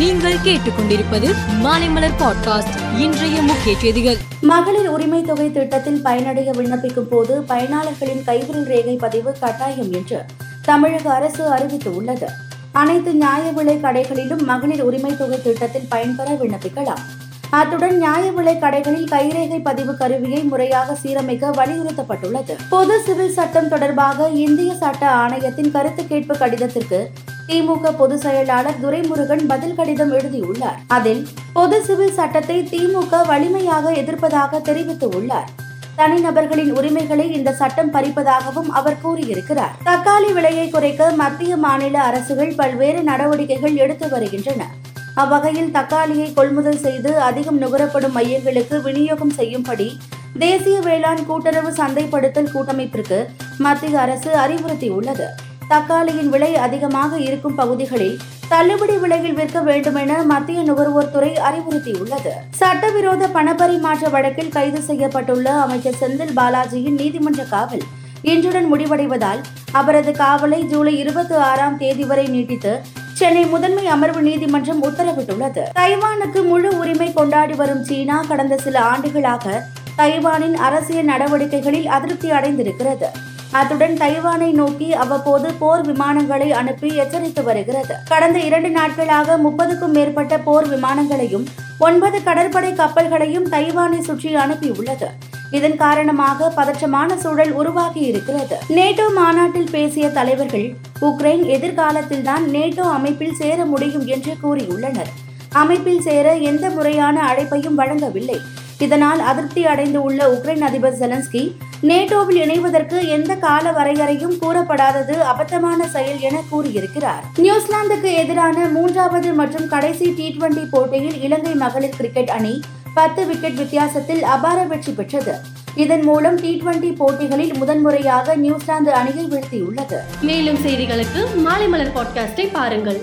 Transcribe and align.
நீங்கள் 0.00 0.36
கேட்டுக்கொண்டிருப்பது 0.44 1.34
மாலைமலர் 1.62 2.12
பாட்காஸ்ட். 2.18 2.98
இன்றைய 2.98 3.42
முக்கிய 3.42 3.78
செய்திகள். 3.78 4.16
மகளிர் 4.40 4.88
உரிமை 4.88 5.22
தொகை 5.22 5.52
திட்டத்தில் 5.52 6.02
பயனடைய 6.02 6.50
விண்ணப்பிக்கும் 6.50 7.08
போது 7.10 7.44
பயனாளர்களின் 7.48 8.24
கைவிரல் 8.24 8.64
ரேகை 8.64 8.96
பதிவு 8.96 9.34
கட்டாயம் 9.40 9.92
என்று 9.92 10.24
தமிழக 10.62 11.12
அரசு 11.12 11.48
அறிவித்துள்ளது. 11.48 12.24
அனைத்து 12.72 13.12
நியாய 13.12 13.50
விலை 13.50 13.76
கடைகளிலும் 13.76 14.42
மகளிர் 14.42 14.82
உரிமை 14.82 15.16
தொகை 15.16 15.42
திட்டத்தில் 15.42 15.86
பயன்பெற 15.88 16.30
விண்ணப்பிக்கலாம். 16.30 17.02
அத்துடன் 17.50 17.96
நியாய 17.96 18.30
விலை 18.30 18.54
கடைகளில் 18.54 19.10
கைரேகை 19.10 19.62
பதிவு 19.62 19.96
கருவியை 19.96 20.42
முறையாக 20.42 20.96
சீரமைக்க 21.02 21.50
வலியுறுத்தப்பட்டுள்ளது. 21.50 22.56
பொது 22.70 23.00
சிவில் 23.00 23.32
சட்டம் 23.32 23.68
தொடர்பாக 23.68 24.28
இந்திய 24.28 24.74
சட்ட 24.74 25.10
ஆணையத்தின் 25.10 25.70
கருத்து 25.70 26.06
கேட்பு 26.06 26.36
கடிதத்திற்கு 26.38 27.10
திமுக 27.50 27.96
பொதுச் 27.96 28.20
செயலாளர் 28.20 28.76
துரைமுருகன் 28.82 29.46
பதில் 29.48 29.74
கடிதம் 29.74 30.12
எழுதியுள்ளார். 30.12 30.76
அதில் 30.86 31.28
பொது 31.52 31.84
சிவில் 31.84 32.12
சட்டத்தை 32.12 32.68
திமுக 32.72 33.26
வலிமையாக 33.26 33.92
எதிர்ப்பதாக 33.92 34.60
தெரிவித்துள்ளார். 34.68 35.48
தனிநபர்களின் 35.96 36.70
உரிமைகளை 36.72 37.32
இந்த 37.32 37.52
சட்டம் 37.52 37.92
பறிப்பதாகவும் 37.92 38.70
அவர் 38.70 39.00
கூறியிருக்கிறார். 39.00 39.74
தக்காளி 39.84 40.32
விலையை 40.32 40.68
குறைக்க 40.68 41.10
மத்திய 41.10 41.56
மாநில 41.56 42.02
அரசுகள் 42.02 42.54
பல்வேறு 42.56 43.02
நடவடிக்கைகள் 43.02 43.74
எடுத்து 43.74 44.08
வருகின்றன. 44.08 44.64
அவ்வகையில் 45.14 45.70
தக்காளியை 45.70 46.32
கொள்முதல் 46.32 46.82
செய்து 46.86 47.20
அதிகம் 47.20 47.60
நுகரப்படும் 47.62 48.16
மையங்களுக்கு 48.16 48.82
விநியோகம் 48.82 49.30
செய்யும்படி 49.30 49.98
தேசிய 50.38 50.80
வேளாண் 50.80 51.26
கூட்டுறவு 51.26 51.70
சந்தைப்படுத்தல் 51.70 52.52
கூட்டமைப்பிற்கு 52.54 53.26
மத்திய 53.58 54.00
அரசு 54.00 54.32
அறிவுறுத்தியுள்ளது. 54.34 55.28
தக்காளியின் 55.72 56.30
விலை 56.34 56.52
அதிகமாக 56.66 57.18
இருக்கும் 57.26 57.56
பகுதிகளில் 57.60 58.16
தள்ளுபடி 58.52 58.96
விலையில் 59.02 59.36
விற்க 59.38 59.58
வேண்டுமென 59.68 60.12
மத்திய 60.30 60.60
நுகர்வோர் 60.62 61.12
துறை 61.14 61.32
அறிவுறுத்தியுள்ளது. 61.48 62.32
சட்டவிரோத 62.60 63.28
பணப்பரிமாற்ற 63.36 64.10
வழக்கில் 64.10 64.54
கைது 64.56 64.80
செய்யப்பட்டுள்ள 64.88 65.48
அமைச்சர் 65.64 66.00
செந்தில் 66.00 66.34
பாலாஜியின் 66.38 66.98
நீதிமன்ற 67.02 67.44
காவல் 67.54 67.84
இன்றுடன் 68.22 68.68
முடிவடைவதால் 68.72 69.42
அவரது 69.72 70.12
காவலை 70.22 70.60
ஜூலை 70.72 70.98
இருபத்தி 70.98 71.34
ஆறாம் 71.50 71.78
தேதி 71.78 72.04
வரை 72.04 72.26
நீட்டித்து 72.26 72.72
சென்னை 73.20 73.44
முதன்மை 73.44 73.86
அமர்வு 73.86 74.20
நீதிமன்றம் 74.22 74.82
உத்தரவிட்டுள்ளது. 74.82 75.64
தைவானுக்கு 75.80 76.42
முழு 76.44 76.78
உரிமை 76.78 77.12
கொண்டாடி 77.12 77.54
வரும் 77.54 77.84
சீனா 77.84 78.18
கடந்த 78.28 78.56
சில 78.56 78.76
ஆண்டுகளாக 78.92 79.62
தைவானின் 79.96 80.56
அரசியல் 80.66 81.10
நடவடிக்கைகளில் 81.10 81.90
அதிருப்தி 81.96 82.30
அடைந்திருக்கிறது. 82.30 83.08
அத்துடன் 83.58 83.96
தைவானை 83.96 84.50
நோக்கி 84.52 84.92
அவ்வப்போது 84.92 85.52
போர் 85.52 85.82
விமானங்களை 85.86 86.52
அனுப்பி 86.52 86.88
எச்சரித்து 86.94 87.42
வருகிறது. 87.42 87.94
கடந்த 88.08 88.38
இரண்டு 88.38 88.70
நாட்களாக 88.70 89.36
முப்பதுக்கும் 89.36 89.94
மேற்பட்ட 89.96 90.38
போர் 90.38 90.68
விமானங்களையும் 90.68 91.46
ஒன்பது 91.78 92.22
கடற்படை 92.22 92.72
கப்பல்களையும் 92.72 93.48
தைவானை 93.48 94.00
சுற்றி 94.00 94.36
அனுப்பியுள்ளது. 94.36 95.08
இதன் 95.50 95.76
காரணமாக 95.76 96.52
பதற்றமான 96.56 97.16
சூழல் 97.16 97.52
உருவாகி 97.52 98.00
இருக்கிறது. 98.00 98.56
நேட்டோ 98.68 99.06
மாநாட்டில் 99.14 99.70
பேசிய 99.70 100.08
தலைவர்கள் 100.08 100.68
உக்ரைன் 101.00 101.44
எதிர்காலத்தில்தான் 101.56 102.44
நேட்டோ 102.56 102.80
அமைப்பில் 102.80 103.34
சேர 103.34 103.64
முடியும் 103.64 104.06
என்று 104.06 104.34
கூறியுள்ளனர். 104.42 105.10
அமைப்பில் 105.48 106.00
சேர 106.00 106.34
எந்த 106.36 106.70
முறையான 106.70 107.22
அழைப்பையும் 107.22 107.74
வழங்கவில்லை. 107.74 108.40
இதனால் 108.80 109.20
அதிருப்தி 109.20 109.66
அடைந்து 109.66 110.02
உள்ள 110.02 110.26
உக்ரைன் 110.26 110.60
அதிபர் 110.60 110.98
செலன்ஸ்கி 110.98 111.42
நேட்டோவில் 111.82 112.40
இணைவதற்கு 112.44 113.08
எந்த 113.08 113.34
கால 113.34 113.70
வரையறையும் 113.70 114.38
கூறப்படாதது 114.38 115.22
அபத்தமான 115.22 115.86
செயல் 115.86 116.20
என 116.20 116.42
கூறியிருக்கிறார். 116.48 117.24
நியூசிலாந்துக்கு 117.36 118.12
எதிரான 118.12 118.66
மூன்றாவது 118.66 119.32
மற்றும் 119.32 119.68
கடைசி 119.68 120.14
டி 120.16 120.36
டுவெண்டி 120.40 120.66
போட்டியில் 120.70 121.22
இலங்கை 121.22 121.54
மகளிர் 121.54 121.96
கிரிக்கெட் 121.96 122.30
அணி 122.30 122.60
பத்து 122.94 123.26
விக்கெட் 123.26 123.54
வித்தியாசத்தில் 123.54 124.22
அபார 124.22 124.62
வெற்றி 124.62 124.92
பெற்றது. 124.92 125.34
இதன் 125.74 126.02
மூலம் 126.02 126.40
டி 126.40 126.62
டுவெண்டி 126.64 126.96
போட்டிகளில் 126.96 127.56
முதன்முறையாக 127.56 128.34
நியூசிலாந்து 128.34 128.92
அணியை 128.92 129.24
வீழ்த்தியுள்ளது. 129.26 129.96
மேலும் 130.20 130.58
செய்திகளுக்கு 130.66 131.34
மாலை 131.36 131.68
மலர் 131.68 131.92
பாட்காஸ்டை 131.94 132.48
பாருங்கள். 132.52 133.00